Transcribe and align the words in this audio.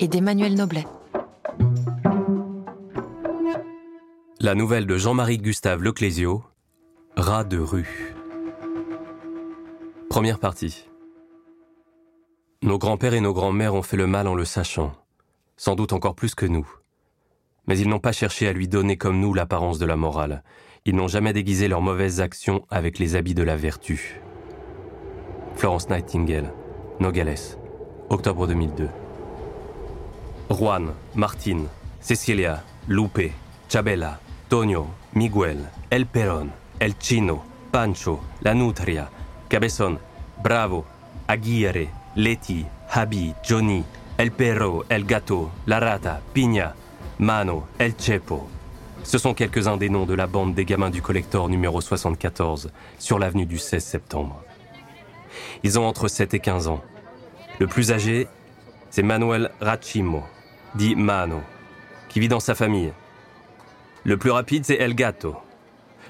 et 0.00 0.08
d'Emmanuel 0.08 0.54
Noblet. 0.54 0.86
La 4.40 4.54
nouvelle 4.54 4.86
de 4.86 4.96
Jean-Marie 4.96 5.38
Gustave 5.38 5.82
Leclésio, 5.82 6.44
Rat 7.16 7.44
de 7.44 7.58
rue. 7.58 8.14
Première 10.08 10.38
partie. 10.38 10.88
Nos 12.62 12.78
grands-pères 12.78 13.14
et 13.14 13.20
nos 13.20 13.32
grands-mères 13.32 13.74
ont 13.74 13.82
fait 13.82 13.96
le 13.96 14.06
mal 14.06 14.28
en 14.28 14.34
le 14.34 14.44
sachant, 14.44 14.92
sans 15.56 15.74
doute 15.74 15.92
encore 15.92 16.14
plus 16.14 16.34
que 16.34 16.46
nous. 16.46 16.68
Mais 17.66 17.78
ils 17.78 17.88
n'ont 17.88 17.98
pas 17.98 18.12
cherché 18.12 18.48
à 18.48 18.52
lui 18.52 18.68
donner 18.68 18.96
comme 18.96 19.20
nous 19.20 19.34
l'apparence 19.34 19.78
de 19.78 19.86
la 19.86 19.96
morale. 19.96 20.42
Ils 20.84 20.94
n'ont 20.94 21.08
jamais 21.08 21.32
déguisé 21.32 21.68
leurs 21.68 21.82
mauvaises 21.82 22.20
actions 22.20 22.64
avec 22.70 22.98
les 22.98 23.16
habits 23.16 23.34
de 23.34 23.42
la 23.42 23.56
vertu. 23.56 24.20
Florence 25.56 25.88
Nightingale, 25.88 26.52
Nogales, 27.00 27.58
octobre 28.10 28.46
2002. 28.46 28.88
Juan, 30.48 30.94
Martine, 31.14 31.68
Cecilia, 32.00 32.64
Lupe, 32.86 33.32
Chabela, 33.68 34.18
Tonio, 34.48 34.86
Miguel, 35.12 35.68
El 35.90 36.06
Perón, 36.06 36.52
El 36.78 36.96
Chino, 36.98 37.44
Pancho, 37.70 38.20
La 38.40 38.54
Nutria, 38.54 39.10
Cabezón, 39.48 39.98
Bravo, 40.42 40.86
Aguirre, 41.26 41.90
Leti, 42.14 42.64
Habi, 42.90 43.34
Johnny, 43.46 43.84
El 44.16 44.32
Perro, 44.32 44.84
El 44.88 45.04
Gato, 45.04 45.50
La 45.66 45.80
Rata, 45.80 46.22
Pigna, 46.32 46.74
Mano, 47.18 47.68
El 47.78 47.94
Chepo. 47.96 48.48
Ce 49.04 49.18
sont 49.18 49.34
quelques-uns 49.34 49.76
des 49.76 49.90
noms 49.90 50.06
de 50.06 50.14
la 50.14 50.26
bande 50.26 50.54
des 50.54 50.64
gamins 50.64 50.90
du 50.90 51.02
collector 51.02 51.48
numéro 51.48 51.80
74 51.80 52.70
sur 52.98 53.18
l'avenue 53.18 53.46
du 53.46 53.58
16 53.58 53.84
septembre. 53.84 54.42
Ils 55.62 55.78
ont 55.78 55.86
entre 55.86 56.08
7 56.08 56.34
et 56.34 56.40
15 56.40 56.68
ans. 56.68 56.82
Le 57.58 57.66
plus 57.66 57.92
âgé, 57.92 58.28
c'est 58.90 59.02
Manuel 59.02 59.50
Rachimo, 59.60 60.22
dit 60.78 60.94
Mano, 60.94 61.42
qui 62.08 62.20
vit 62.20 62.28
dans 62.28 62.38
sa 62.38 62.54
famille. 62.54 62.92
Le 64.04 64.16
plus 64.16 64.30
rapide, 64.30 64.64
c'est 64.64 64.76
El 64.76 64.94
Gato. 64.94 65.36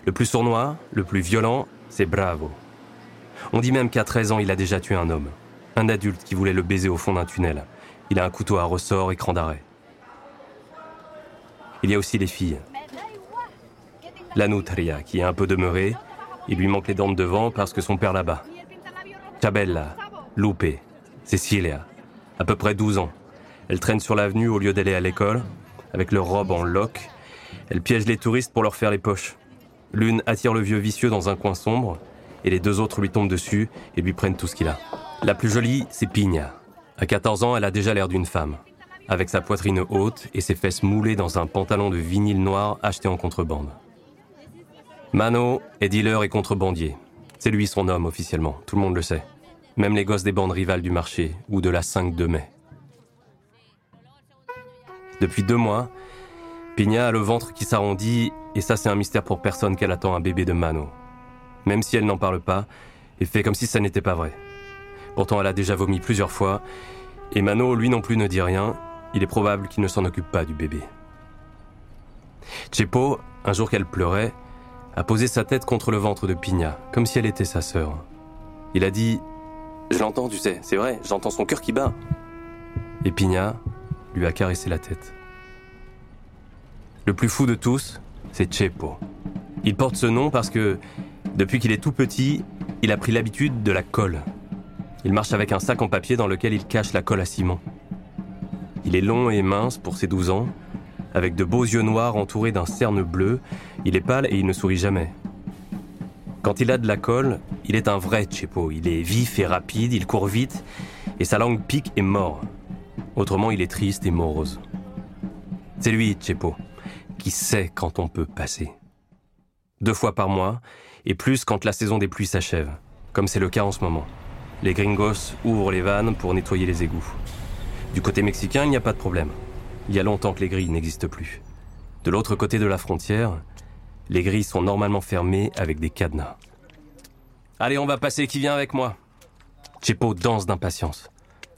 Le 0.04 0.12
plus 0.12 0.26
sournois, 0.26 0.76
le 0.92 1.04
plus 1.04 1.20
violent, 1.20 1.66
c'est 1.88 2.04
Bravo. 2.04 2.50
On 3.54 3.60
dit 3.60 3.72
même 3.72 3.88
qu'à 3.88 4.04
13 4.04 4.32
ans, 4.32 4.38
il 4.38 4.50
a 4.50 4.56
déjà 4.56 4.78
tué 4.78 4.94
un 4.94 5.08
homme, 5.08 5.30
un 5.74 5.88
adulte 5.88 6.22
qui 6.22 6.34
voulait 6.34 6.52
le 6.52 6.60
baiser 6.60 6.90
au 6.90 6.98
fond 6.98 7.14
d'un 7.14 7.24
tunnel. 7.24 7.64
Il 8.10 8.20
a 8.20 8.26
un 8.26 8.30
couteau 8.30 8.58
à 8.58 8.64
ressort, 8.64 9.10
écran 9.10 9.32
d'arrêt. 9.32 9.62
Il 11.82 11.90
y 11.90 11.94
a 11.94 11.98
aussi 11.98 12.18
les 12.18 12.26
filles. 12.26 12.58
La 14.36 14.48
Nutria, 14.48 15.02
qui 15.02 15.20
est 15.20 15.22
un 15.22 15.32
peu 15.32 15.46
demeurée, 15.46 15.96
il 16.46 16.58
lui 16.58 16.66
manque 16.66 16.88
les 16.88 16.94
dents 16.94 17.08
de 17.08 17.14
devant 17.14 17.50
parce 17.50 17.72
que 17.72 17.80
son 17.80 17.96
père 17.96 18.12
là-bas. 18.12 18.44
Chabella, 19.42 19.96
Lupe, 20.36 20.78
Cecilia, 21.24 21.86
à 22.38 22.44
peu 22.44 22.54
près 22.54 22.74
12 22.74 22.98
ans. 22.98 23.10
Elles 23.68 23.80
traînent 23.80 24.00
sur 24.00 24.14
l'avenue 24.14 24.48
au 24.48 24.58
lieu 24.58 24.72
d'aller 24.72 24.94
à 24.94 25.00
l'école, 25.00 25.42
avec 25.92 26.12
leur 26.12 26.24
robe 26.24 26.50
en 26.50 26.62
loques. 26.62 27.10
Elles 27.70 27.82
piègent 27.82 28.06
les 28.06 28.16
touristes 28.16 28.52
pour 28.52 28.62
leur 28.62 28.76
faire 28.76 28.90
les 28.90 28.98
poches. 28.98 29.36
L'une 29.92 30.22
attire 30.26 30.54
le 30.54 30.60
vieux 30.60 30.78
vicieux 30.78 31.10
dans 31.10 31.28
un 31.28 31.36
coin 31.36 31.54
sombre, 31.54 31.98
et 32.44 32.50
les 32.50 32.60
deux 32.60 32.80
autres 32.80 33.00
lui 33.00 33.10
tombent 33.10 33.28
dessus 33.28 33.68
et 33.96 34.02
lui 34.02 34.12
prennent 34.12 34.36
tout 34.36 34.46
ce 34.46 34.54
qu'il 34.54 34.68
a. 34.68 34.78
La 35.22 35.34
plus 35.34 35.50
jolie, 35.50 35.84
c'est 35.90 36.08
Pigna. 36.08 36.54
À 36.96 37.06
14 37.06 37.42
ans, 37.42 37.56
elle 37.56 37.64
a 37.64 37.70
déjà 37.70 37.94
l'air 37.94 38.08
d'une 38.08 38.26
femme, 38.26 38.56
avec 39.08 39.28
sa 39.28 39.40
poitrine 39.40 39.84
haute 39.88 40.28
et 40.34 40.40
ses 40.40 40.54
fesses 40.54 40.82
moulées 40.82 41.16
dans 41.16 41.38
un 41.38 41.46
pantalon 41.46 41.90
de 41.90 41.96
vinyle 41.96 42.42
noir 42.42 42.78
acheté 42.82 43.08
en 43.08 43.16
contrebande. 43.16 43.68
Mano 45.12 45.62
est 45.80 45.88
dealer 45.88 46.22
et 46.22 46.28
contrebandier. 46.28 46.96
C'est 47.38 47.50
lui 47.50 47.66
son 47.66 47.88
homme 47.88 48.06
officiellement, 48.06 48.60
tout 48.66 48.76
le 48.76 48.82
monde 48.82 48.96
le 48.96 49.02
sait. 49.02 49.24
Même 49.76 49.94
les 49.94 50.04
gosses 50.04 50.24
des 50.24 50.32
bandes 50.32 50.52
rivales 50.52 50.82
du 50.82 50.90
marché 50.90 51.34
ou 51.48 51.60
de 51.60 51.70
la 51.70 51.82
5 51.82 52.14
de 52.14 52.26
mai. 52.26 52.50
Depuis 55.20 55.42
deux 55.42 55.56
mois, 55.56 55.88
Pigna 56.76 57.08
a 57.08 57.10
le 57.10 57.18
ventre 57.18 57.52
qui 57.52 57.64
s'arrondit 57.64 58.32
et 58.54 58.60
ça 58.60 58.76
c'est 58.76 58.88
un 58.88 58.94
mystère 58.94 59.24
pour 59.24 59.42
personne 59.42 59.74
qu'elle 59.74 59.90
attend 59.90 60.14
un 60.14 60.20
bébé 60.20 60.44
de 60.44 60.52
Mano. 60.52 60.88
Même 61.66 61.82
si 61.82 61.96
elle 61.96 62.06
n'en 62.06 62.18
parle 62.18 62.40
pas 62.40 62.66
et 63.20 63.24
fait 63.24 63.42
comme 63.42 63.54
si 63.54 63.66
ça 63.66 63.80
n'était 63.80 64.00
pas 64.00 64.14
vrai. 64.14 64.32
Pourtant 65.16 65.40
elle 65.40 65.46
a 65.48 65.52
déjà 65.52 65.74
vomi 65.74 65.98
plusieurs 65.98 66.30
fois 66.30 66.62
et 67.32 67.42
Mano 67.42 67.74
lui 67.74 67.88
non 67.88 68.00
plus 68.00 68.16
ne 68.16 68.26
dit 68.26 68.40
rien. 68.40 68.76
Il 69.14 69.22
est 69.22 69.26
probable 69.26 69.68
qu'il 69.68 69.82
ne 69.82 69.88
s'en 69.88 70.04
occupe 70.04 70.30
pas 70.30 70.44
du 70.44 70.54
bébé. 70.54 70.80
Chepo, 72.72 73.18
un 73.44 73.52
jour 73.52 73.70
qu'elle 73.70 73.86
pleurait, 73.86 74.32
a 74.94 75.02
posé 75.02 75.26
sa 75.26 75.44
tête 75.44 75.64
contre 75.64 75.90
le 75.90 75.96
ventre 75.96 76.26
de 76.26 76.34
Pigna, 76.34 76.78
comme 76.92 77.06
si 77.06 77.18
elle 77.18 77.26
était 77.26 77.44
sa 77.44 77.60
sœur. 77.60 78.04
Il 78.74 78.84
a 78.84 78.90
dit 78.90 79.20
Je 79.90 79.98
l'entends, 79.98 80.28
tu 80.28 80.38
sais, 80.38 80.58
c'est 80.62 80.76
vrai, 80.76 81.00
j'entends 81.04 81.30
son 81.30 81.44
cœur 81.44 81.60
qui 81.60 81.72
bat. 81.72 81.92
Et 83.04 83.10
Pigna 83.12 83.56
lui 84.18 84.26
a 84.26 84.32
caressé 84.32 84.68
la 84.68 84.78
tête. 84.78 85.14
Le 87.06 87.14
plus 87.14 87.28
fou 87.28 87.46
de 87.46 87.54
tous, 87.54 88.00
c'est 88.32 88.52
Chepo. 88.52 88.98
Il 89.64 89.74
porte 89.74 89.96
ce 89.96 90.06
nom 90.06 90.30
parce 90.30 90.50
que, 90.50 90.78
depuis 91.36 91.58
qu'il 91.58 91.72
est 91.72 91.82
tout 91.82 91.92
petit, 91.92 92.44
il 92.82 92.92
a 92.92 92.96
pris 92.96 93.12
l'habitude 93.12 93.62
de 93.62 93.72
la 93.72 93.82
colle. 93.82 94.20
Il 95.04 95.12
marche 95.12 95.32
avec 95.32 95.52
un 95.52 95.58
sac 95.58 95.80
en 95.80 95.88
papier 95.88 96.16
dans 96.16 96.26
lequel 96.26 96.52
il 96.52 96.66
cache 96.66 96.92
la 96.92 97.02
colle 97.02 97.20
à 97.20 97.24
ciment. 97.24 97.60
Il 98.84 98.96
est 98.96 99.00
long 99.00 99.30
et 99.30 99.42
mince 99.42 99.78
pour 99.78 99.96
ses 99.96 100.06
12 100.06 100.30
ans, 100.30 100.48
avec 101.14 101.34
de 101.34 101.44
beaux 101.44 101.64
yeux 101.64 101.82
noirs 101.82 102.16
entourés 102.16 102.52
d'un 102.52 102.66
cerne 102.66 103.02
bleu. 103.02 103.40
Il 103.84 103.96
est 103.96 104.00
pâle 104.00 104.26
et 104.26 104.38
il 104.38 104.46
ne 104.46 104.52
sourit 104.52 104.76
jamais. 104.76 105.10
Quand 106.42 106.60
il 106.60 106.70
a 106.70 106.78
de 106.78 106.86
la 106.86 106.96
colle, 106.96 107.40
il 107.64 107.76
est 107.76 107.88
un 107.88 107.98
vrai 107.98 108.26
Chepo. 108.30 108.70
Il 108.70 108.88
est 108.88 109.02
vif 109.02 109.38
et 109.38 109.46
rapide, 109.46 109.92
il 109.92 110.06
court 110.06 110.26
vite, 110.26 110.64
et 111.18 111.24
sa 111.24 111.38
langue 111.38 111.60
pique 111.62 111.92
et 111.96 112.02
mord. 112.02 112.40
Autrement, 113.18 113.50
il 113.50 113.60
est 113.60 113.70
triste 113.70 114.06
et 114.06 114.12
morose. 114.12 114.60
C'est 115.80 115.90
lui, 115.90 116.16
Chepo, 116.20 116.54
qui 117.18 117.32
sait 117.32 117.68
quand 117.74 117.98
on 117.98 118.06
peut 118.06 118.24
passer. 118.24 118.70
Deux 119.80 119.92
fois 119.92 120.14
par 120.14 120.28
mois, 120.28 120.60
et 121.04 121.16
plus 121.16 121.44
quand 121.44 121.64
la 121.64 121.72
saison 121.72 121.98
des 121.98 122.06
pluies 122.06 122.28
s'achève, 122.28 122.70
comme 123.12 123.26
c'est 123.26 123.40
le 123.40 123.50
cas 123.50 123.64
en 123.64 123.72
ce 123.72 123.82
moment. 123.82 124.06
Les 124.62 124.72
gringos 124.72 125.34
ouvrent 125.44 125.72
les 125.72 125.82
vannes 125.82 126.14
pour 126.14 126.32
nettoyer 126.32 126.64
les 126.64 126.84
égouts. 126.84 127.12
Du 127.92 128.00
côté 128.02 128.22
mexicain, 128.22 128.62
il 128.62 128.70
n'y 128.70 128.76
a 128.76 128.80
pas 128.80 128.92
de 128.92 128.98
problème. 128.98 129.30
Il 129.88 129.96
y 129.96 129.98
a 129.98 130.04
longtemps 130.04 130.32
que 130.32 130.40
les 130.40 130.48
grilles 130.48 130.70
n'existent 130.70 131.08
plus. 131.08 131.42
De 132.04 132.12
l'autre 132.12 132.36
côté 132.36 132.60
de 132.60 132.66
la 132.66 132.78
frontière, 132.78 133.42
les 134.10 134.22
grilles 134.22 134.44
sont 134.44 134.62
normalement 134.62 135.00
fermées 135.00 135.50
avec 135.56 135.80
des 135.80 135.90
cadenas. 135.90 136.36
Allez, 137.58 137.78
on 137.78 137.86
va 137.86 137.98
passer, 137.98 138.28
qui 138.28 138.38
vient 138.38 138.54
avec 138.54 138.74
moi 138.74 138.96
Chepo 139.82 140.14
danse 140.14 140.46
d'impatience. 140.46 141.10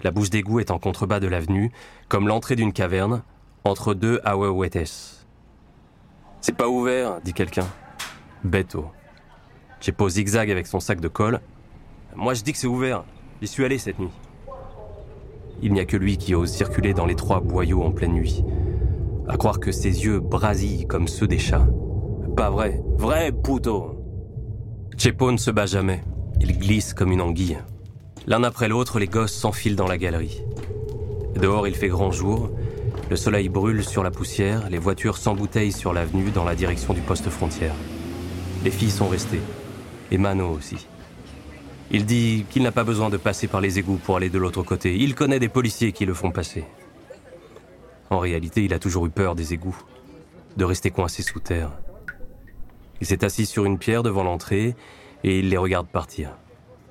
La 0.03 0.11
bouche 0.11 0.31
d'égout 0.31 0.61
est 0.61 0.71
en 0.71 0.79
contrebas 0.79 1.21
de 1.21 1.27
l'avenue, 1.27 1.71
comme 2.09 2.27
l'entrée 2.27 2.57
d'une 2.57 2.73
caverne, 2.73 3.23
entre 3.65 3.95
deux 3.95 4.21
ahuehuetes. 4.25 5.27
C'est 6.41 6.57
pas 6.57 6.69
ouvert, 6.69 7.21
dit 7.23 7.35
quelqu'un. 7.35 7.67
Beto. 8.45 8.87
Chepo 9.81 10.09
zigzag 10.09 10.51
avec 10.51 10.67
son 10.67 10.81
sac 10.81 11.01
de 11.01 11.09
colle. 11.09 11.41
Moi 12.17 12.35
je 12.35 12.43
dis 12.43 12.53
que 12.53 12.59
c'est 12.59 12.67
ouvert. 12.67 13.05
J'y 13.43 13.49
suis 13.49 13.65
allé 13.65 13.79
cette 13.79 13.99
nuit. 13.99 14.11
Il 15.63 15.73
n'y 15.73 15.81
a 15.81 15.85
que 15.85 15.97
lui 15.97 16.17
qui 16.17 16.35
ose 16.35 16.51
circuler 16.51 16.95
dans 16.95 17.07
les 17.07 17.15
trois 17.15 17.41
boyaux 17.41 17.83
en 17.83 17.91
pleine 17.91 18.13
nuit. 18.13 18.43
À 19.29 19.37
croire 19.37 19.61
que 19.61 19.73
ses 19.73 20.05
yeux 20.05 20.21
brasillent 20.21 20.87
comme 20.87 21.09
ceux 21.09 21.27
des 21.27 21.39
chats. 21.39 21.69
Pas 22.37 22.51
vrai. 22.51 22.83
Vrai, 22.97 23.33
puto. 23.33 23.97
Chepo 24.97 25.31
ne 25.31 25.37
se 25.37 25.51
bat 25.51 25.67
jamais. 25.67 26.03
Il 26.41 26.59
glisse 26.59 26.95
comme 26.95 27.13
une 27.13 27.21
anguille. 27.21 27.59
L'un 28.31 28.45
après 28.45 28.69
l'autre, 28.69 29.01
les 29.01 29.09
gosses 29.09 29.33
s'enfilent 29.33 29.75
dans 29.75 29.89
la 29.89 29.99
galerie. 29.99 30.41
Dehors, 31.35 31.67
il 31.67 31.75
fait 31.75 31.89
grand 31.89 32.13
jour. 32.13 32.49
Le 33.11 33.17
soleil 33.17 33.49
brûle 33.49 33.83
sur 33.83 34.05
la 34.05 34.13
poussière, 34.13 34.71
les 34.71 34.79
voitures 34.79 35.17
s'embouteillent 35.17 35.73
sur 35.73 35.93
l'avenue 35.93 36.31
dans 36.31 36.45
la 36.45 36.55
direction 36.55 36.95
du 36.95 37.01
poste 37.01 37.29
frontière. 37.29 37.75
Les 38.63 38.71
filles 38.71 38.93
sont 38.93 39.09
restées. 39.09 39.41
Et 40.13 40.17
Mano 40.17 40.49
aussi. 40.49 40.87
Il 41.91 42.07
dit 42.07 42.47
qu'il 42.51 42.63
n'a 42.63 42.71
pas 42.71 42.85
besoin 42.85 43.11
de 43.11 43.17
passer 43.17 43.49
par 43.49 43.61
les 43.61 43.81
égouts 43.81 43.97
pour 43.97 44.17
aller 44.17 44.31
de 44.31 44.39
l'autre 44.39 44.63
côté. 44.63 44.95
Il 44.95 45.17
connaît 45.17 45.41
des 45.41 45.49
policiers 45.49 45.91
qui 45.91 46.07
le 46.07 46.15
font 46.15 46.31
passer. 46.31 46.63
En 48.11 48.21
réalité, 48.21 48.63
il 48.63 48.73
a 48.75 48.79
toujours 48.79 49.07
eu 49.07 49.11
peur 49.11 49.35
des 49.35 49.55
égouts, 49.55 49.83
de 50.57 50.65
rester 50.65 50.93
coincé 50.93 51.25
sous 51.25 51.41
terre. 51.41 51.73
Il 53.01 53.09
s'est 53.09 53.25
assis 53.25 53.47
sur 53.47 53.65
une 53.65 53.79
pierre 53.79 54.05
devant 54.05 54.23
l'entrée 54.23 54.77
et 55.25 55.41
il 55.41 55.49
les 55.49 55.57
regarde 55.57 55.89
partir. 55.89 56.37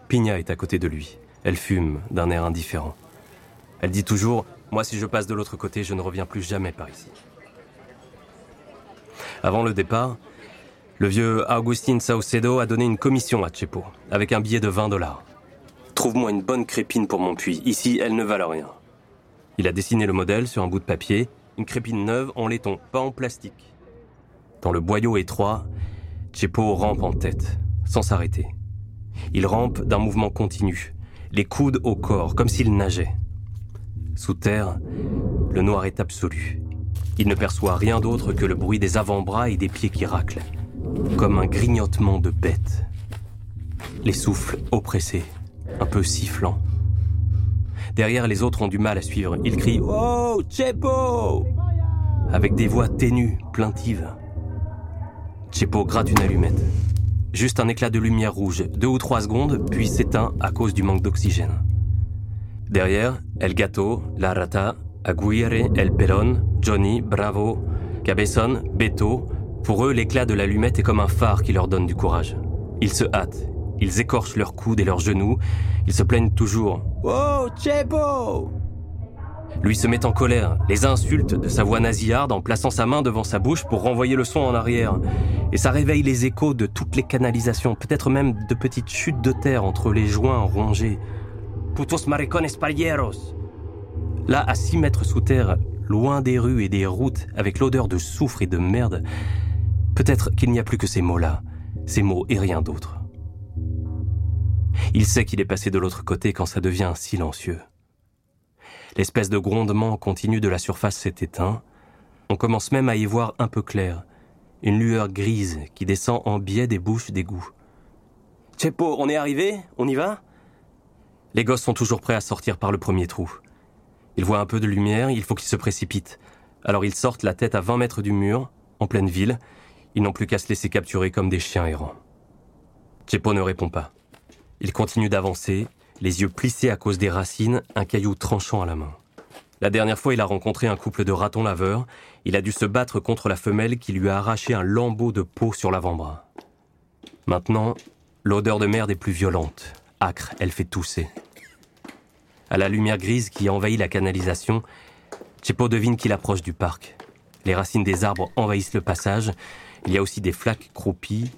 Pigna 0.09 0.37
est 0.37 0.49
à 0.49 0.57
côté 0.57 0.79
de 0.79 0.87
lui. 0.89 1.17
Elle 1.43 1.55
fume 1.55 2.01
d'un 2.11 2.29
air 2.29 2.43
indifférent. 2.43 2.95
Elle 3.81 3.91
dit 3.91 4.03
toujours 4.03 4.45
Moi, 4.71 4.83
si 4.83 4.97
je 4.97 5.05
passe 5.05 5.27
de 5.27 5.33
l'autre 5.33 5.57
côté, 5.57 5.83
je 5.83 5.93
ne 5.93 6.01
reviens 6.01 6.25
plus 6.25 6.41
jamais 6.41 6.71
par 6.71 6.89
ici. 6.89 7.07
Avant 9.43 9.63
le 9.63 9.73
départ, 9.73 10.17
le 10.97 11.07
vieux 11.07 11.45
Augustin 11.49 11.99
Saucedo 11.99 12.59
a 12.59 12.65
donné 12.65 12.83
une 12.83 12.97
commission 12.97 13.43
à 13.43 13.49
Chepo, 13.49 13.83
avec 14.11 14.33
un 14.33 14.41
billet 14.41 14.59
de 14.59 14.67
20 14.67 14.89
dollars. 14.89 15.23
Trouve-moi 15.95 16.31
une 16.31 16.41
bonne 16.41 16.65
crépine 16.65 17.07
pour 17.07 17.19
mon 17.19 17.35
puits. 17.35 17.61
Ici, 17.65 17.99
elle 18.03 18.15
ne 18.15 18.23
valent 18.23 18.49
rien. 18.49 18.67
Il 19.57 19.67
a 19.67 19.71
dessiné 19.71 20.05
le 20.05 20.13
modèle 20.13 20.47
sur 20.47 20.61
un 20.63 20.67
bout 20.67 20.79
de 20.79 20.83
papier, 20.83 21.29
une 21.57 21.65
crépine 21.65 22.05
neuve 22.05 22.31
en 22.35 22.47
laiton, 22.47 22.79
pas 22.91 22.99
en 22.99 23.11
plastique. 23.11 23.73
Dans 24.61 24.71
le 24.71 24.81
boyau 24.81 25.15
étroit, 25.15 25.65
Chepo 26.33 26.75
rampe 26.75 27.03
en 27.03 27.13
tête, 27.13 27.57
sans 27.85 28.01
s'arrêter. 28.01 28.47
Il 29.33 29.45
rampe 29.45 29.81
d'un 29.81 29.97
mouvement 29.99 30.29
continu, 30.29 30.93
les 31.31 31.45
coudes 31.45 31.79
au 31.83 31.95
corps, 31.95 32.35
comme 32.35 32.49
s'il 32.49 32.75
nageait. 32.75 33.15
Sous 34.15 34.33
terre, 34.33 34.77
le 35.51 35.61
noir 35.61 35.85
est 35.85 35.99
absolu. 35.99 36.61
Il 37.17 37.27
ne 37.27 37.35
perçoit 37.35 37.75
rien 37.75 37.99
d'autre 37.99 38.33
que 38.33 38.45
le 38.45 38.55
bruit 38.55 38.79
des 38.79 38.97
avant-bras 38.97 39.49
et 39.49 39.57
des 39.57 39.69
pieds 39.69 39.89
qui 39.89 40.05
raclent, 40.05 40.41
comme 41.17 41.39
un 41.39 41.45
grignotement 41.45 42.19
de 42.19 42.29
bête. 42.29 42.85
Les 44.03 44.13
souffles 44.13 44.59
oppressés, 44.71 45.23
un 45.79 45.85
peu 45.85 46.03
sifflants. 46.03 46.59
Derrière, 47.95 48.27
les 48.27 48.43
autres 48.43 48.61
ont 48.61 48.67
du 48.67 48.79
mal 48.79 48.97
à 48.97 49.01
suivre. 49.01 49.37
Ils 49.43 49.57
crient 49.57 49.81
Oh, 49.83 50.41
Chepo 50.49 51.45
avec 52.31 52.53
des 52.55 52.67
voix 52.67 52.87
ténues, 52.87 53.39
plaintives. 53.53 54.07
Chepo 55.51 55.83
gratte 55.83 56.11
une 56.11 56.21
allumette. 56.21 56.61
Juste 57.33 57.59
un 57.59 57.67
éclat 57.67 57.89
de 57.89 57.99
lumière 57.99 58.33
rouge, 58.33 58.63
deux 58.75 58.87
ou 58.87 58.97
trois 58.97 59.21
secondes, 59.21 59.63
puis 59.69 59.87
s'éteint 59.87 60.33
à 60.39 60.51
cause 60.51 60.73
du 60.73 60.81
manque 60.81 61.03
d'oxygène. 61.03 61.63
Derrière, 62.69 63.19
El 63.39 63.53
Gato, 63.53 64.01
La 64.17 64.33
Rata, 64.33 64.75
Aguirre, 65.03 65.69
El 65.75 65.91
Perón, 65.91 66.43
Johnny, 66.61 67.01
Bravo, 67.01 67.63
Cabezon, 68.03 68.63
Beto. 68.73 69.27
Pour 69.63 69.85
eux, 69.85 69.93
l'éclat 69.93 70.25
de 70.25 70.33
l'allumette 70.33 70.79
est 70.79 70.83
comme 70.83 70.99
un 70.99 71.07
phare 71.07 71.43
qui 71.43 71.53
leur 71.53 71.67
donne 71.67 71.85
du 71.85 71.95
courage. 71.95 72.35
Ils 72.81 72.93
se 72.93 73.05
hâtent, 73.13 73.47
ils 73.79 73.99
écorchent 73.99 74.35
leurs 74.35 74.55
coudes 74.55 74.79
et 74.79 74.85
leurs 74.85 74.99
genoux, 74.99 75.37
ils 75.85 75.93
se 75.93 76.03
plaignent 76.03 76.31
toujours. 76.31 76.83
Oh, 77.03 77.47
lui 79.63 79.75
se 79.75 79.87
met 79.87 80.05
en 80.05 80.11
colère, 80.11 80.57
les 80.69 80.85
insulte 80.85 81.35
de 81.35 81.47
sa 81.49 81.63
voix 81.63 81.79
nasillarde 81.79 82.31
en 82.31 82.41
plaçant 82.41 82.69
sa 82.69 82.85
main 82.85 83.01
devant 83.01 83.23
sa 83.23 83.39
bouche 83.39 83.65
pour 83.65 83.81
renvoyer 83.81 84.15
le 84.15 84.23
son 84.23 84.39
en 84.39 84.55
arrière. 84.55 84.99
Et 85.51 85.57
ça 85.57 85.71
réveille 85.71 86.03
les 86.03 86.25
échos 86.25 86.53
de 86.53 86.65
toutes 86.65 86.95
les 86.95 87.03
canalisations, 87.03 87.75
peut-être 87.75 88.09
même 88.09 88.35
de 88.47 88.55
petites 88.55 88.89
chutes 88.89 89.21
de 89.21 89.31
terre 89.31 89.63
entre 89.63 89.91
les 89.91 90.07
joints 90.07 90.39
rongés. 90.39 90.99
Putos 91.75 92.07
maricones 92.07 92.47
palieros 92.59 93.35
Là, 94.27 94.43
à 94.47 94.55
six 94.55 94.77
mètres 94.77 95.05
sous 95.05 95.21
terre, 95.21 95.57
loin 95.87 96.21
des 96.21 96.37
rues 96.37 96.63
et 96.63 96.69
des 96.69 96.85
routes, 96.85 97.27
avec 97.35 97.59
l'odeur 97.59 97.87
de 97.87 97.97
soufre 97.97 98.41
et 98.41 98.47
de 98.47 98.57
merde, 98.57 99.03
peut-être 99.95 100.29
qu'il 100.31 100.51
n'y 100.51 100.59
a 100.59 100.63
plus 100.63 100.77
que 100.77 100.87
ces 100.87 101.01
mots-là, 101.01 101.41
ces 101.85 102.03
mots 102.03 102.25
et 102.29 102.37
rien 102.37 102.61
d'autre. 102.61 102.99
Il 104.93 105.05
sait 105.05 105.25
qu'il 105.25 105.41
est 105.41 105.45
passé 105.45 105.71
de 105.71 105.79
l'autre 105.79 106.03
côté 106.05 106.31
quand 106.31 106.45
ça 106.45 106.61
devient 106.61 106.93
silencieux. 106.95 107.59
L'espèce 108.97 109.29
de 109.29 109.37
grondement 109.37 109.97
continu 109.97 110.41
de 110.41 110.49
la 110.49 110.57
surface 110.57 110.95
s'est 110.95 111.15
éteint. 111.21 111.61
On 112.29 112.35
commence 112.35 112.71
même 112.71 112.89
à 112.89 112.95
y 112.95 113.05
voir 113.05 113.35
un 113.39 113.47
peu 113.47 113.61
clair. 113.61 114.03
Une 114.61 114.79
lueur 114.79 115.07
grise 115.07 115.59
qui 115.75 115.85
descend 115.85 116.21
en 116.25 116.39
biais 116.39 116.67
des 116.67 116.79
bouches 116.79 117.11
d'égout. 117.11 117.49
Chepo, 118.57 118.95
on 118.99 119.07
est 119.07 119.15
arrivé 119.15 119.59
On 119.77 119.87
y 119.87 119.95
va? 119.95 120.21
Les 121.33 121.43
gosses 121.43 121.61
sont 121.61 121.73
toujours 121.73 122.01
prêts 122.01 122.15
à 122.15 122.21
sortir 122.21 122.57
par 122.57 122.71
le 122.71 122.77
premier 122.77 123.07
trou. 123.07 123.31
Ils 124.17 124.25
voient 124.25 124.39
un 124.39 124.45
peu 124.45 124.59
de 124.59 124.67
lumière, 124.67 125.11
il 125.11 125.23
faut 125.23 125.35
qu'ils 125.35 125.47
se 125.47 125.55
précipitent. 125.55 126.19
Alors 126.65 126.83
ils 126.83 126.95
sortent 126.95 127.23
la 127.23 127.33
tête 127.33 127.55
à 127.55 127.61
20 127.61 127.77
mètres 127.77 128.01
du 128.01 128.11
mur, 128.11 128.51
en 128.79 128.87
pleine 128.87 129.07
ville. 129.07 129.39
Ils 129.95 130.01
n'ont 130.01 130.11
plus 130.11 130.27
qu'à 130.27 130.39
se 130.39 130.49
laisser 130.49 130.69
capturer 130.69 131.11
comme 131.11 131.29
des 131.29 131.39
chiens 131.39 131.65
errants. 131.65 131.93
Chepo 133.07 133.33
ne 133.33 133.41
répond 133.41 133.69
pas. 133.69 133.93
Il 134.59 134.73
continue 134.73 135.09
d'avancer, 135.09 135.67
les 136.01 136.21
yeux 136.21 136.29
plissés 136.29 136.69
à 136.69 136.75
cause 136.75 136.97
des 136.97 137.09
racines, 137.09 137.61
un 137.75 137.85
caillou 137.85 138.15
tranchant 138.15 138.61
à 138.61 138.65
la 138.65 138.75
main. 138.75 138.93
La 139.61 139.69
dernière 139.69 139.99
fois, 139.99 140.13
il 140.13 140.21
a 140.21 140.25
rencontré 140.25 140.67
un 140.67 140.77
couple 140.77 141.03
de 141.03 141.11
ratons 141.11 141.43
laveurs. 141.43 141.85
Il 142.23 142.35
a 142.35 142.41
dû 142.41 142.51
se 142.51 142.65
battre 142.65 142.99
contre 142.99 143.27
la 143.27 143.35
femelle 143.35 143.77
qui 143.77 143.91
lui 143.91 144.07
a 144.07 144.17
arraché 144.17 144.53
un 144.53 144.63
lambeau 144.63 145.11
de 145.11 145.21
peau 145.21 145.51
sur 145.51 145.69
l'avant-bras. 145.69 146.29
Maintenant, 147.25 147.75
l'odeur 148.23 148.59
de 148.59 148.67
merde 148.67 148.91
est 148.91 148.95
plus 148.95 149.11
violente. 149.11 149.73
Acre, 149.99 150.33
elle 150.39 150.51
fait 150.51 150.63
tousser. 150.63 151.09
À 152.49 152.57
la 152.57 152.69
lumière 152.69 152.97
grise 152.97 153.29
qui 153.29 153.49
envahit 153.49 153.77
la 153.77 153.89
canalisation, 153.89 154.63
Chepo 155.43 155.67
devine 155.67 155.97
qu'il 155.97 156.13
approche 156.13 156.41
du 156.41 156.53
parc. 156.53 156.95
Les 157.45 157.53
racines 157.53 157.83
des 157.83 158.03
arbres 158.05 158.31
envahissent 158.37 158.73
le 158.73 158.81
passage. 158.81 159.31
Il 159.85 159.93
y 159.93 159.97
a 159.97 160.01
aussi 160.01 160.21
des 160.21 160.31
flaques 160.31 160.71
croupies, 160.73 161.31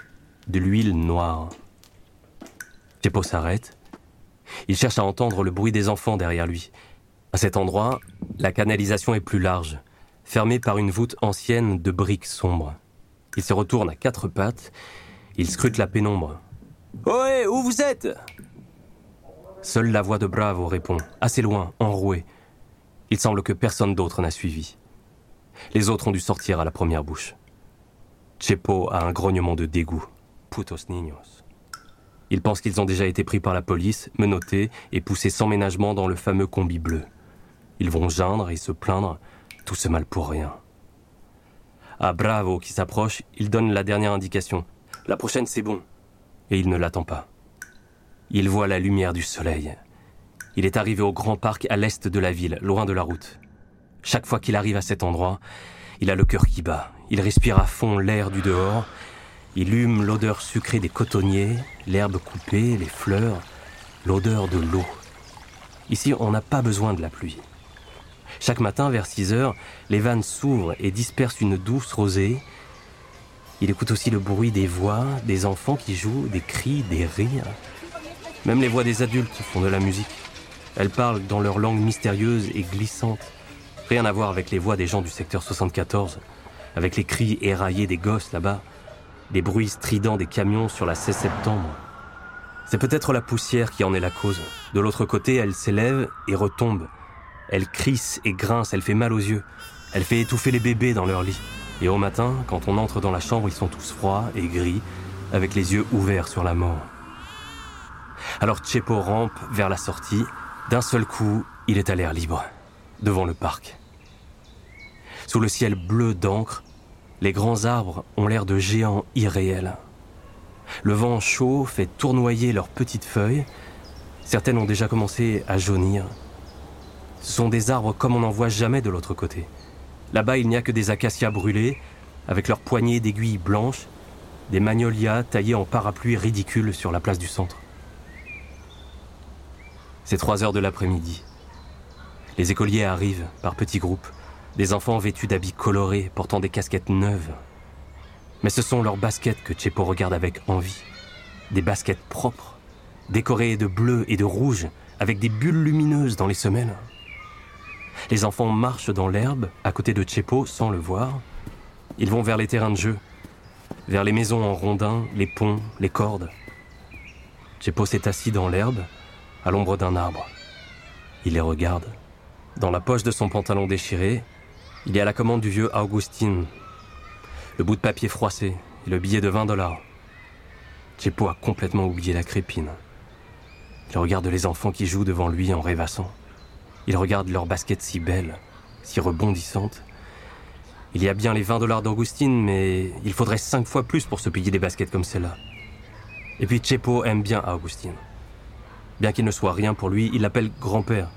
de 0.47 0.59
l'huile 0.59 0.95
noire. 0.95 1.49
Chepo 3.03 3.23
s'arrête, 3.23 3.77
il 4.67 4.75
cherche 4.75 4.99
à 4.99 5.03
entendre 5.03 5.43
le 5.43 5.51
bruit 5.51 5.71
des 5.71 5.89
enfants 5.89 6.17
derrière 6.17 6.47
lui. 6.47 6.71
À 7.33 7.37
cet 7.37 7.57
endroit, 7.57 7.99
la 8.39 8.51
canalisation 8.51 9.13
est 9.13 9.21
plus 9.21 9.39
large, 9.39 9.79
fermée 10.23 10.59
par 10.59 10.77
une 10.77 10.91
voûte 10.91 11.15
ancienne 11.21 11.81
de 11.81 11.91
briques 11.91 12.25
sombres. 12.25 12.75
Il 13.37 13.43
se 13.43 13.53
retourne 13.53 13.89
à 13.89 13.95
quatre 13.95 14.27
pattes, 14.27 14.71
il 15.37 15.49
scrute 15.49 15.77
la 15.77 15.87
pénombre. 15.87 16.39
Ohé, 17.05 17.47
où 17.47 17.61
vous 17.63 17.81
êtes? 17.81 18.07
Seule 19.61 19.91
la 19.91 20.01
voix 20.01 20.17
de 20.17 20.27
Bravo 20.27 20.67
répond, 20.67 20.97
assez 21.21 21.41
loin, 21.41 21.71
enrouée. 21.79 22.25
Il 23.11 23.19
semble 23.19 23.43
que 23.43 23.53
personne 23.53 23.95
d'autre 23.95 24.21
n'a 24.21 24.31
suivi. 24.31 24.77
Les 25.73 25.89
autres 25.89 26.07
ont 26.07 26.11
dû 26.11 26.19
sortir 26.19 26.59
à 26.59 26.65
la 26.65 26.71
première 26.71 27.03
bouche. 27.03 27.35
Chepo 28.39 28.89
a 28.91 29.03
un 29.05 29.11
grognement 29.11 29.55
de 29.55 29.65
dégoût. 29.65 30.03
Putos 30.49 30.89
niños. 30.89 31.40
Ils 32.31 32.41
pensent 32.41 32.61
qu'ils 32.61 32.79
ont 32.79 32.85
déjà 32.85 33.05
été 33.05 33.25
pris 33.25 33.41
par 33.41 33.53
la 33.53 33.61
police, 33.61 34.09
menottés 34.17 34.71
et 34.93 35.01
poussés 35.01 35.29
sans 35.29 35.47
ménagement 35.47 35.93
dans 35.93 36.07
le 36.07 36.15
fameux 36.15 36.47
combi 36.47 36.79
bleu. 36.79 37.03
Ils 37.79 37.91
vont 37.91 38.07
geindre 38.07 38.49
et 38.49 38.55
se 38.55 38.71
plaindre, 38.71 39.19
tout 39.65 39.75
ce 39.75 39.89
mal 39.89 40.05
pour 40.05 40.29
rien. 40.29 40.53
À 41.99 42.13
Bravo 42.13 42.57
qui 42.57 42.71
s'approche, 42.71 43.21
il 43.37 43.49
donne 43.49 43.73
la 43.73 43.83
dernière 43.83 44.13
indication. 44.13 44.65
La 45.07 45.17
prochaine 45.17 45.45
c'est 45.45 45.61
bon. 45.61 45.81
Et 46.49 46.57
il 46.57 46.69
ne 46.69 46.77
l'attend 46.77 47.03
pas. 47.03 47.27
Il 48.29 48.49
voit 48.49 48.67
la 48.67 48.79
lumière 48.79 49.11
du 49.11 49.23
soleil. 49.23 49.75
Il 50.55 50.65
est 50.65 50.77
arrivé 50.77 51.01
au 51.01 51.11
grand 51.11 51.35
parc 51.35 51.67
à 51.69 51.75
l'est 51.75 52.07
de 52.07 52.19
la 52.19 52.31
ville, 52.31 52.59
loin 52.61 52.85
de 52.85 52.93
la 52.93 53.01
route. 53.01 53.39
Chaque 54.03 54.25
fois 54.25 54.39
qu'il 54.39 54.55
arrive 54.55 54.77
à 54.77 54.81
cet 54.81 55.03
endroit, 55.03 55.41
il 55.99 56.09
a 56.09 56.15
le 56.15 56.23
cœur 56.23 56.45
qui 56.45 56.61
bat. 56.61 56.93
Il 57.09 57.19
respire 57.19 57.59
à 57.59 57.65
fond 57.65 57.97
l'air 57.97 58.31
du 58.31 58.41
dehors 58.41 58.85
il 59.55 59.73
hume 59.73 60.03
l'odeur 60.03 60.41
sucrée 60.41 60.79
des 60.79 60.89
cotonniers, 60.89 61.57
l'herbe 61.85 62.17
coupée, 62.17 62.77
les 62.77 62.85
fleurs, 62.85 63.41
l'odeur 64.05 64.47
de 64.47 64.59
l'eau. 64.59 64.85
Ici, 65.89 66.13
on 66.17 66.31
n'a 66.31 66.41
pas 66.41 66.61
besoin 66.61 66.93
de 66.93 67.01
la 67.01 67.09
pluie. 67.09 67.37
Chaque 68.39 68.61
matin, 68.61 68.89
vers 68.89 69.05
6 69.05 69.33
heures, 69.33 69.55
les 69.89 69.99
vannes 69.99 70.23
s'ouvrent 70.23 70.73
et 70.79 70.89
dispersent 70.89 71.41
une 71.41 71.57
douce 71.57 71.91
rosée. 71.91 72.41
Il 73.59 73.69
écoute 73.69 73.91
aussi 73.91 74.09
le 74.09 74.19
bruit 74.19 74.51
des 74.51 74.67
voix, 74.67 75.05
des 75.25 75.45
enfants 75.45 75.75
qui 75.75 75.95
jouent, 75.95 76.27
des 76.31 76.39
cris, 76.39 76.83
des 76.89 77.05
rires. 77.05 77.43
Même 78.45 78.61
les 78.61 78.69
voix 78.69 78.85
des 78.85 79.03
adultes 79.03 79.35
font 79.35 79.61
de 79.61 79.67
la 79.67 79.79
musique. 79.79 80.07
Elles 80.77 80.89
parlent 80.89 81.21
dans 81.27 81.41
leur 81.41 81.59
langue 81.59 81.79
mystérieuse 81.79 82.49
et 82.55 82.63
glissante. 82.63 83.19
Rien 83.89 84.05
à 84.05 84.11
voir 84.13 84.29
avec 84.29 84.49
les 84.49 84.59
voix 84.59 84.77
des 84.77 84.87
gens 84.87 85.01
du 85.01 85.09
secteur 85.09 85.43
74, 85.43 86.19
avec 86.77 86.95
les 86.95 87.03
cris 87.03 87.37
éraillés 87.41 87.85
des 87.85 87.97
gosses 87.97 88.31
là-bas, 88.31 88.63
les 89.33 89.41
bruits 89.41 89.69
stridents 89.69 90.17
des 90.17 90.27
camions 90.27 90.67
sur 90.67 90.85
la 90.85 90.95
16 90.95 91.15
septembre. 91.15 91.69
C'est 92.65 92.77
peut-être 92.77 93.13
la 93.13 93.21
poussière 93.21 93.71
qui 93.71 93.83
en 93.83 93.93
est 93.93 93.99
la 93.99 94.09
cause. 94.09 94.39
De 94.73 94.79
l'autre 94.79 95.05
côté, 95.05 95.35
elle 95.35 95.53
s'élève 95.53 96.07
et 96.27 96.35
retombe. 96.35 96.87
Elle 97.49 97.67
crisse 97.67 98.21
et 98.23 98.33
grince, 98.33 98.73
elle 98.73 98.81
fait 98.81 98.93
mal 98.93 99.11
aux 99.11 99.19
yeux. 99.19 99.43
Elle 99.93 100.03
fait 100.03 100.21
étouffer 100.21 100.51
les 100.51 100.59
bébés 100.59 100.93
dans 100.93 101.05
leur 101.05 101.23
lit. 101.23 101.39
Et 101.81 101.89
au 101.89 101.97
matin, 101.97 102.35
quand 102.47 102.67
on 102.67 102.77
entre 102.77 103.01
dans 103.01 103.11
la 103.11 103.19
chambre, 103.19 103.49
ils 103.49 103.53
sont 103.53 103.67
tous 103.67 103.91
froids 103.91 104.25
et 104.35 104.47
gris, 104.47 104.81
avec 105.33 105.55
les 105.55 105.73
yeux 105.73 105.85
ouverts 105.91 106.27
sur 106.27 106.43
la 106.43 106.53
mort. 106.53 106.79
Alors 108.39 108.63
Chepo 108.63 108.99
rampe 109.01 109.37
vers 109.51 109.67
la 109.67 109.77
sortie. 109.77 110.23
D'un 110.69 110.81
seul 110.81 111.05
coup, 111.05 111.45
il 111.67 111.77
est 111.77 111.89
à 111.89 111.95
l'air 111.95 112.13
libre, 112.13 112.45
devant 113.01 113.25
le 113.25 113.33
parc. 113.33 113.77
Sous 115.27 115.39
le 115.39 115.47
ciel 115.47 115.75
bleu 115.75 116.13
d'encre, 116.13 116.63
les 117.21 117.33
grands 117.33 117.65
arbres 117.65 118.03
ont 118.17 118.27
l'air 118.27 118.45
de 118.45 118.57
géants 118.57 119.05
irréels. 119.15 119.77
Le 120.83 120.93
vent 120.93 121.19
chaud 121.19 121.65
fait 121.65 121.85
tournoyer 121.97 122.51
leurs 122.51 122.67
petites 122.67 123.05
feuilles. 123.05 123.45
Certaines 124.23 124.57
ont 124.57 124.65
déjà 124.65 124.87
commencé 124.87 125.43
à 125.47 125.57
jaunir. 125.57 126.05
Ce 127.21 127.31
sont 127.31 127.49
des 127.49 127.69
arbres 127.69 127.93
comme 127.93 128.15
on 128.15 128.21
n'en 128.21 128.31
voit 128.31 128.49
jamais 128.49 128.81
de 128.81 128.89
l'autre 128.89 129.13
côté. 129.13 129.45
Là-bas, 130.13 130.39
il 130.39 130.49
n'y 130.49 130.55
a 130.55 130.61
que 130.63 130.71
des 130.71 130.89
acacias 130.89 131.29
brûlés, 131.29 131.77
avec 132.27 132.47
leurs 132.47 132.59
poignées 132.59 132.99
d'aiguilles 132.99 133.37
blanches, 133.37 133.87
des 134.51 134.59
magnolias 134.59 135.23
taillés 135.23 135.55
en 135.55 135.65
parapluies 135.65 136.17
ridicules 136.17 136.73
sur 136.73 136.91
la 136.91 136.99
place 136.99 137.19
du 137.19 137.27
centre. 137.27 137.57
C'est 140.03 140.17
trois 140.17 140.43
heures 140.43 140.53
de 140.53 140.59
l'après-midi. 140.59 141.23
Les 142.37 142.51
écoliers 142.51 142.83
arrivent 142.83 143.27
par 143.41 143.55
petits 143.55 143.79
groupes, 143.79 144.07
des 144.57 144.73
enfants 144.73 144.97
vêtus 144.97 145.27
d'habits 145.27 145.53
colorés, 145.53 146.11
portant 146.13 146.39
des 146.39 146.49
casquettes 146.49 146.89
neuves. 146.89 147.31
Mais 148.43 148.49
ce 148.49 148.61
sont 148.61 148.81
leurs 148.81 148.97
baskets 148.97 149.41
que 149.43 149.53
Chepo 149.53 149.83
regarde 149.83 150.13
avec 150.13 150.41
envie. 150.47 150.81
Des 151.51 151.61
baskets 151.61 151.99
propres, 152.09 152.57
décorées 153.09 153.57
de 153.57 153.67
bleu 153.67 154.05
et 154.07 154.17
de 154.17 154.23
rouge, 154.23 154.67
avec 154.99 155.19
des 155.19 155.29
bulles 155.29 155.63
lumineuses 155.63 156.15
dans 156.15 156.27
les 156.27 156.33
semelles. 156.33 156.75
Les 158.09 158.25
enfants 158.25 158.49
marchent 158.49 158.93
dans 158.93 159.07
l'herbe 159.07 159.49
à 159.63 159.71
côté 159.71 159.93
de 159.93 160.03
Chepo 160.03 160.45
sans 160.45 160.69
le 160.69 160.77
voir. 160.77 161.19
Ils 161.97 162.09
vont 162.09 162.21
vers 162.21 162.37
les 162.37 162.47
terrains 162.47 162.71
de 162.71 162.77
jeu, 162.77 162.97
vers 163.87 164.03
les 164.03 164.11
maisons 164.11 164.43
en 164.43 164.53
rondins, 164.53 165.03
les 165.15 165.27
ponts, 165.27 165.61
les 165.79 165.89
cordes. 165.89 166.29
Chepo 167.59 167.85
s'est 167.85 168.07
assis 168.07 168.31
dans 168.31 168.49
l'herbe, 168.49 168.83
à 169.45 169.51
l'ombre 169.51 169.77
d'un 169.77 169.95
arbre. 169.95 170.25
Il 171.25 171.33
les 171.33 171.41
regarde. 171.41 171.85
Dans 172.57 172.71
la 172.71 172.79
poche 172.79 173.03
de 173.03 173.11
son 173.11 173.29
pantalon 173.29 173.67
déchiré, 173.67 174.23
il 174.87 174.95
y 174.95 174.99
a 174.99 175.05
la 175.05 175.13
commande 175.13 175.41
du 175.41 175.49
vieux 175.49 175.69
Augustine, 175.75 176.45
le 177.57 177.63
bout 177.63 177.75
de 177.75 177.81
papier 177.81 178.09
froissé 178.09 178.55
et 178.87 178.89
le 178.89 178.97
billet 178.97 179.21
de 179.21 179.29
20 179.29 179.45
dollars. 179.45 179.77
Chepo 180.97 181.27
a 181.27 181.37
complètement 181.39 181.85
oublié 181.85 182.13
la 182.13 182.23
crépine. 182.23 182.69
Il 183.91 183.97
regarde 183.99 184.25
les 184.25 184.47
enfants 184.47 184.71
qui 184.71 184.87
jouent 184.87 185.03
devant 185.03 185.27
lui 185.27 185.53
en 185.53 185.61
rêvassant. 185.61 186.09
Il 186.87 186.97
regarde 186.97 187.29
leurs 187.29 187.45
baskets 187.45 187.81
si 187.81 187.99
belles, 187.99 188.39
si 188.81 188.99
rebondissantes. 188.99 189.83
Il 190.95 191.03
y 191.03 191.09
a 191.09 191.13
bien 191.13 191.35
les 191.35 191.43
20 191.43 191.59
dollars 191.59 191.83
d'Augustine, 191.83 192.43
mais 192.43 192.91
il 193.05 193.13
faudrait 193.13 193.37
cinq 193.37 193.67
fois 193.67 193.83
plus 193.83 194.05
pour 194.05 194.19
se 194.19 194.29
payer 194.29 194.49
des 194.49 194.59
baskets 194.59 194.89
comme 194.89 195.03
celle-là. 195.03 195.37
Et 196.39 196.47
puis 196.47 196.59
Chepo 196.59 197.03
aime 197.03 197.21
bien 197.21 197.43
Augustine. 197.47 197.93
Bien 198.99 199.11
qu'il 199.11 199.25
ne 199.25 199.31
soit 199.31 199.53
rien 199.53 199.75
pour 199.75 199.89
lui, 199.89 200.09
il 200.11 200.21
l'appelle 200.21 200.51
grand-père. 200.59 201.09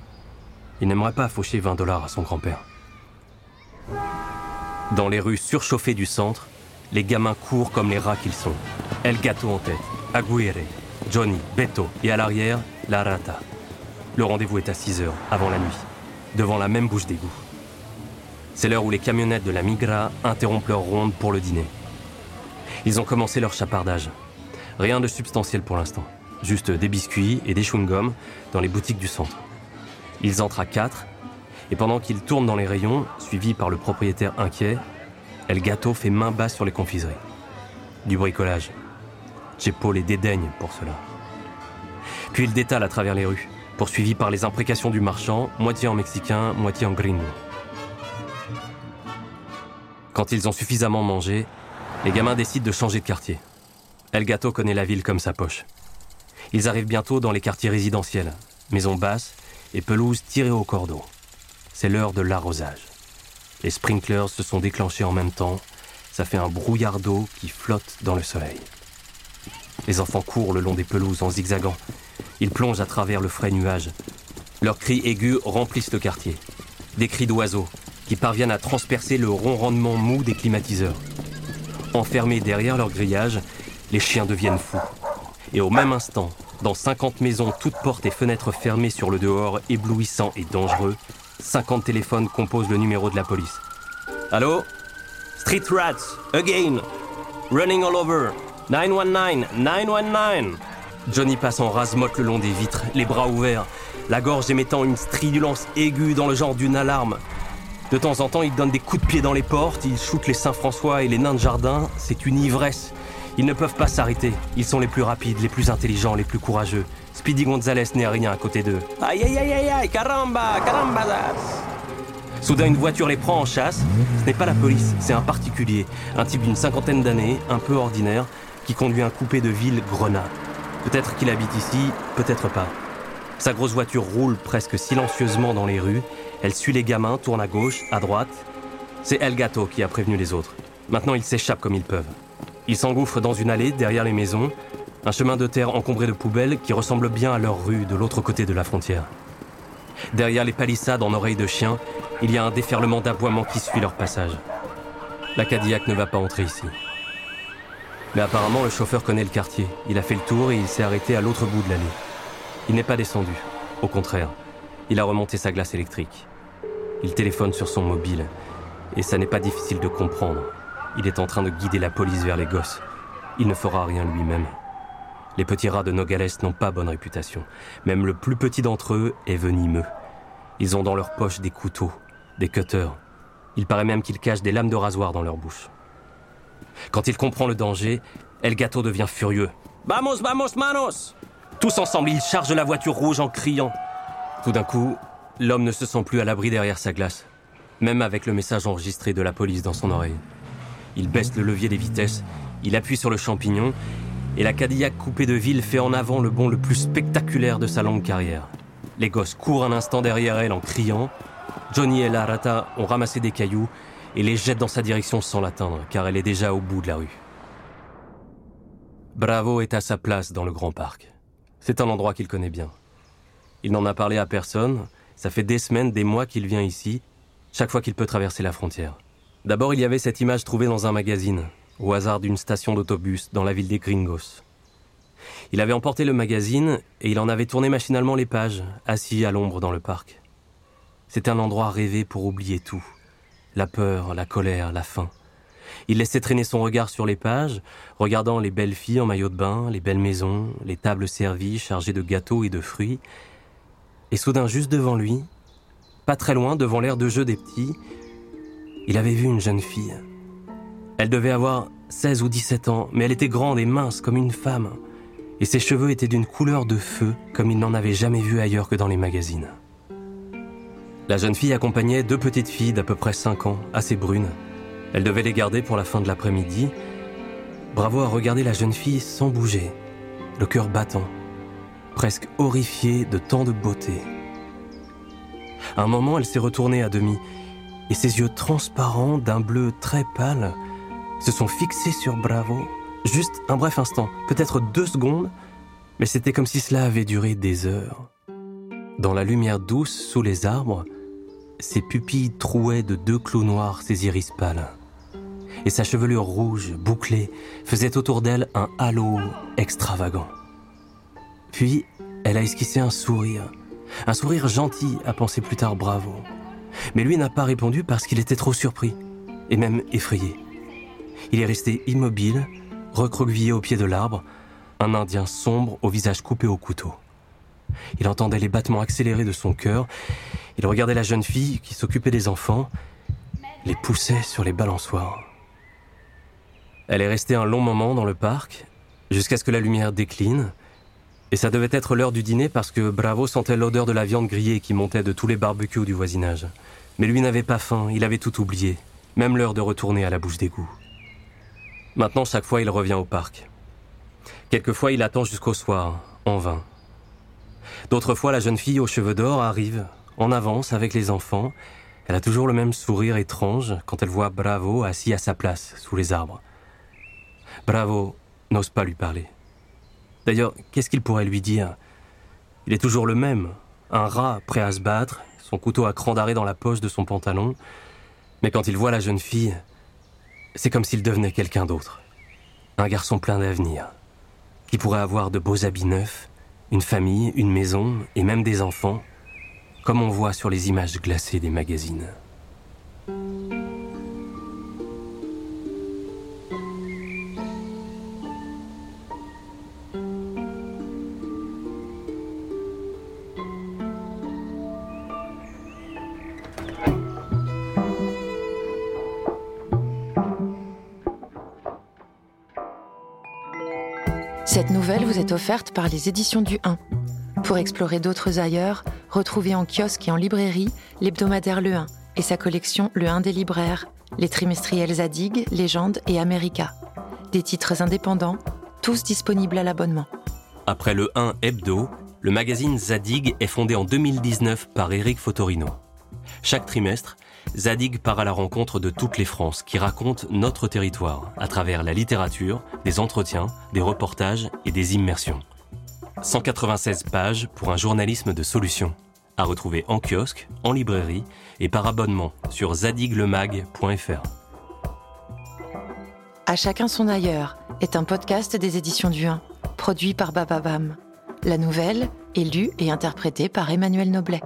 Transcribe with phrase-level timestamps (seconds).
[0.82, 2.62] Il n'aimerait pas faucher 20 dollars à son grand-père.
[4.96, 6.46] Dans les rues surchauffées du centre,
[6.92, 8.52] les gamins courent comme les rats qu'ils sont.
[9.02, 9.74] El Gato en tête,
[10.12, 10.62] Aguirre,
[11.10, 13.40] Johnny, Beto et à l'arrière, la Rata.
[14.16, 15.76] Le rendez-vous est à 6 heures, avant la nuit,
[16.36, 17.32] devant la même bouche d'égout.
[18.54, 21.64] C'est l'heure où les camionnettes de la Migra interrompent leur ronde pour le dîner.
[22.86, 24.10] Ils ont commencé leur chapardage.
[24.78, 26.04] Rien de substantiel pour l'instant.
[26.42, 28.12] Juste des biscuits et des chewing-gums
[28.52, 29.38] dans les boutiques du centre.
[30.22, 31.06] Ils entrent à quatre,
[31.70, 34.78] et pendant qu'ils tournent dans les rayons, suivis par le propriétaire inquiet,
[35.48, 37.14] El Gato fait main basse sur les confiseries.
[38.06, 38.70] Du bricolage.
[39.58, 40.92] Chepo les dédaigne pour cela.
[42.32, 45.94] Puis il détale à travers les rues, poursuivi par les imprécations du marchand, moitié en
[45.94, 47.24] mexicain, moitié en gringo.
[50.12, 51.46] Quand ils ont suffisamment mangé,
[52.04, 53.38] les gamins décident de changer de quartier.
[54.12, 55.64] El Gato connaît la ville comme sa poche.
[56.52, 58.32] Ils arrivent bientôt dans les quartiers résidentiels,
[58.70, 59.34] maisons basses
[59.72, 61.02] et pelouses tirées au cordeau.
[61.76, 62.86] C'est l'heure de l'arrosage.
[63.64, 65.60] Les sprinklers se sont déclenchés en même temps.
[66.12, 68.60] Ça fait un brouillard d'eau qui flotte dans le soleil.
[69.88, 71.76] Les enfants courent le long des pelouses en zigzagant.
[72.38, 73.90] Ils plongent à travers le frais nuage.
[74.62, 76.36] Leurs cris aigus remplissent le quartier.
[76.96, 77.68] Des cris d'oiseaux
[78.06, 80.94] qui parviennent à transpercer le ronronnement mou des climatiseurs.
[81.92, 83.40] Enfermés derrière leur grillage,
[83.90, 84.78] les chiens deviennent fous.
[85.52, 86.30] Et au même instant,
[86.62, 90.96] dans 50 maisons, toutes portes et fenêtres fermées sur le dehors, éblouissant et dangereux,
[91.44, 93.60] 50 téléphones composent le numéro de la police.
[94.32, 94.64] Allô?
[95.38, 96.80] Street Rats, again
[97.50, 98.32] Running all over
[98.70, 100.56] 919, 919
[101.12, 103.66] Johnny passe en rase-motte le long des vitres, les bras ouverts,
[104.08, 107.18] la gorge émettant une stridulence aiguë dans le genre d'une alarme.
[107.90, 110.26] De temps en temps, il donne des coups de pied dans les portes, il shoot
[110.26, 111.90] les Saint-François et les nains de jardin.
[111.98, 112.94] C'est une ivresse.
[113.36, 114.32] Ils ne peuvent pas s'arrêter.
[114.56, 116.86] Ils sont les plus rapides, les plus intelligents, les plus courageux.
[117.24, 118.80] Speedy Gonzales n'est rien à côté d'eux.
[119.00, 121.62] Aïe aïe aïe aïe aïe, caramba, carambazas
[122.42, 123.80] Soudain, une voiture les prend en chasse.
[124.20, 125.86] Ce n'est pas la police, c'est un particulier,
[126.18, 128.26] un type d'une cinquantaine d'années, un peu ordinaire,
[128.66, 130.28] qui conduit un coupé de ville Grenat.
[130.84, 131.78] Peut-être qu'il habite ici,
[132.14, 132.66] peut-être pas.
[133.38, 136.02] Sa grosse voiture roule presque silencieusement dans les rues.
[136.42, 138.28] Elle suit les gamins, tourne à gauche, à droite.
[139.02, 140.54] C'est El Gato qui a prévenu les autres.
[140.90, 142.04] Maintenant, ils s'échappent comme ils peuvent.
[142.68, 144.50] Ils s'engouffrent dans une allée derrière les maisons,
[145.06, 148.22] un chemin de terre encombré de poubelles qui ressemble bien à leur rue de l'autre
[148.22, 149.04] côté de la frontière.
[150.14, 151.78] Derrière les palissades en oreilles de chien,
[152.22, 154.32] il y a un déferlement d'aboiements qui suit leur passage.
[155.36, 156.64] La Cadillac ne va pas entrer ici.
[158.14, 159.66] Mais apparemment, le chauffeur connaît le quartier.
[159.88, 161.82] Il a fait le tour et il s'est arrêté à l'autre bout de l'allée.
[162.68, 163.32] Il n'est pas descendu.
[163.82, 164.30] Au contraire,
[164.88, 166.26] il a remonté sa glace électrique.
[167.02, 168.24] Il téléphone sur son mobile.
[168.96, 170.40] Et ça n'est pas difficile de comprendre.
[170.96, 172.80] Il est en train de guider la police vers les gosses.
[173.38, 174.46] Il ne fera rien lui-même.
[175.36, 177.44] Les petits rats de Nogales n'ont pas bonne réputation.
[177.86, 179.84] Même le plus petit d'entre eux est venimeux.
[180.60, 181.92] Ils ont dans leur poche des couteaux,
[182.38, 182.96] des cutters.
[183.56, 185.70] Il paraît même qu'ils cachent des lames de rasoir dans leur bouche.
[186.92, 188.00] Quand il comprend le danger,
[188.42, 189.50] El Gato devient furieux.
[189.86, 191.14] Vamos, vamos, manos
[191.60, 193.72] Tous ensemble, ils chargent la voiture rouge en criant.
[194.44, 194.96] Tout d'un coup,
[195.40, 197.26] l'homme ne se sent plus à l'abri derrière sa glace,
[197.80, 200.16] même avec le message enregistré de la police dans son oreille.
[200.96, 202.22] Il baisse le levier des vitesses,
[202.62, 203.72] il appuie sur le champignon,
[204.36, 207.66] et la Cadillac coupée de ville fait en avant le bond le plus spectaculaire de
[207.66, 208.48] sa longue carrière.
[208.98, 211.10] Les gosses courent un instant derrière elle en criant.
[211.72, 213.68] Johnny et la Rata ont ramassé des cailloux
[214.16, 216.88] et les jettent dans sa direction sans l'atteindre, car elle est déjà au bout de
[216.88, 217.18] la rue.
[219.16, 221.12] Bravo est à sa place dans le grand parc.
[221.60, 222.70] C'est un endroit qu'il connaît bien.
[223.62, 224.86] Il n'en a parlé à personne,
[225.16, 227.00] ça fait des semaines, des mois qu'il vient ici,
[227.52, 228.98] chaque fois qu'il peut traverser la frontière.
[229.44, 231.44] D'abord, il y avait cette image trouvée dans un magazine,
[231.78, 234.42] au hasard d'une station d'autobus dans la ville des Gringos.
[235.52, 239.30] Il avait emporté le magazine et il en avait tourné machinalement les pages, assis à
[239.30, 240.20] l'ombre dans le parc.
[241.08, 242.84] C'était un endroit rêvé pour oublier tout.
[243.56, 245.10] La peur, la colère, la faim.
[245.88, 247.62] Il laissait traîner son regard sur les pages,
[247.98, 251.92] regardant les belles filles en maillot de bain, les belles maisons, les tables servies chargées
[251.92, 252.98] de gâteaux et de fruits.
[254.10, 255.22] Et soudain, juste devant lui,
[256.06, 257.72] pas très loin, devant l'air de jeu des petits,
[258.86, 259.94] il avait vu une jeune fille.
[260.98, 264.30] Elle devait avoir 16 ou 17 ans, mais elle était grande et mince comme une
[264.30, 264.70] femme,
[265.40, 268.68] et ses cheveux étaient d'une couleur de feu comme il n'en avait jamais vu ailleurs
[268.68, 269.48] que dans les magazines.
[271.08, 274.30] La jeune fille accompagnait deux petites filles d'à peu près 5 ans, assez brunes,
[274.94, 276.68] elle devait les garder pour la fin de l'après-midi.
[277.74, 279.72] Bravo a regardé la jeune fille sans bouger,
[280.38, 281.02] le cœur battant,
[281.96, 283.94] presque horrifiée de tant de beauté.
[285.76, 287.18] Un moment, elle s'est retournée à demi,
[287.90, 290.54] et ses yeux transparents d'un bleu très pâle
[291.20, 292.66] se sont fixés sur Bravo,
[293.04, 295.30] juste un bref instant, peut-être deux secondes,
[295.98, 298.10] mais c'était comme si cela avait duré des heures.
[298.98, 300.84] Dans la lumière douce sous les arbres,
[301.60, 304.68] ses pupilles trouaient de deux clous noirs ses iris pâles
[305.64, 307.30] et sa chevelure rouge, bouclée,
[307.64, 309.18] faisait autour d'elle un halo
[309.56, 310.28] extravagant.
[311.52, 311.84] Puis,
[312.24, 313.50] elle a esquissé un sourire,
[314.06, 316.14] un sourire gentil, a pensé plus tard Bravo.
[316.94, 318.94] Mais lui n'a pas répondu parce qu'il était trop surpris,
[319.50, 320.36] et même effrayé.
[321.32, 322.46] Il est resté immobile,
[322.92, 324.22] recroquevillé au pied de l'arbre,
[324.80, 326.94] un Indien sombre au visage coupé au couteau.
[328.00, 329.86] Il entendait les battements accélérés de son cœur,
[330.58, 332.70] il regardait la jeune fille qui s'occupait des enfants,
[333.64, 335.20] les poussait sur les balançoires.
[336.86, 338.66] Elle est restée un long moment dans le parc,
[339.10, 340.52] jusqu'à ce que la lumière décline,
[341.32, 344.28] et ça devait être l'heure du dîner parce que Bravo sentait l'odeur de la viande
[344.28, 346.46] grillée qui montait de tous les barbecues du voisinage.
[346.98, 348.76] Mais lui n'avait pas faim, il avait tout oublié,
[349.16, 350.70] même l'heure de retourner à la bouche d'égout.
[351.96, 353.48] Maintenant, chaque fois, il revient au parc.
[354.50, 356.62] Quelquefois, il attend jusqu'au soir, en vain.
[357.88, 359.86] D'autres fois, la jeune fille aux cheveux d'or arrive,
[360.16, 361.52] en avance avec les enfants.
[362.06, 365.74] Elle a toujours le même sourire étrange quand elle voit Bravo assis à sa place,
[365.76, 366.40] sous les arbres.
[367.66, 368.16] Bravo
[368.50, 369.26] n'ose pas lui parler.
[370.26, 371.76] D'ailleurs, qu'est-ce qu'il pourrait lui dire?
[372.66, 373.50] Il est toujours le même,
[373.90, 376.88] un rat prêt à se battre, son couteau à cran d'arrêt dans la poche de
[376.88, 377.54] son pantalon.
[378.42, 379.54] Mais quand il voit la jeune fille,
[380.54, 382.00] c'est comme s'il devenait quelqu'un d'autre.
[382.78, 383.88] Un garçon plein d'avenir,
[384.68, 386.28] qui pourrait avoir de beaux habits neufs,
[386.70, 389.02] une famille, une maison et même des enfants,
[389.84, 392.08] comme on voit sur les images glacées des magazines.
[414.54, 416.78] Cette nouvelle vous est offerte par les éditions du 1.
[417.42, 420.68] Pour explorer d'autres ailleurs, retrouvez en kiosque et en librairie
[421.00, 426.20] l'hebdomadaire Le 1 et sa collection Le 1 des libraires, les trimestriels Zadig, Légende et
[426.20, 426.72] America.
[427.32, 428.38] Des titres indépendants,
[428.80, 430.06] tous disponibles à l'abonnement.
[430.68, 431.90] Après le 1 hebdo,
[432.20, 435.66] le magazine Zadig est fondé en 2019 par Eric Fotorino.
[436.44, 437.16] Chaque trimestre,
[437.56, 441.84] Zadig part à la rencontre de toutes les Frances qui racontent notre territoire à travers
[441.84, 445.40] la littérature, des entretiens, des reportages et des immersions.
[446.20, 448.94] 196 pages pour un journalisme de solution.
[449.36, 451.24] À retrouver en kiosque, en librairie
[451.60, 454.22] et par abonnement sur zadiglemag.fr.
[456.46, 459.40] À chacun son ailleurs est un podcast des éditions du 1,
[459.76, 460.96] produit par Bababam.
[461.42, 464.40] La nouvelle est lue et interprétée par Emmanuel Noblet.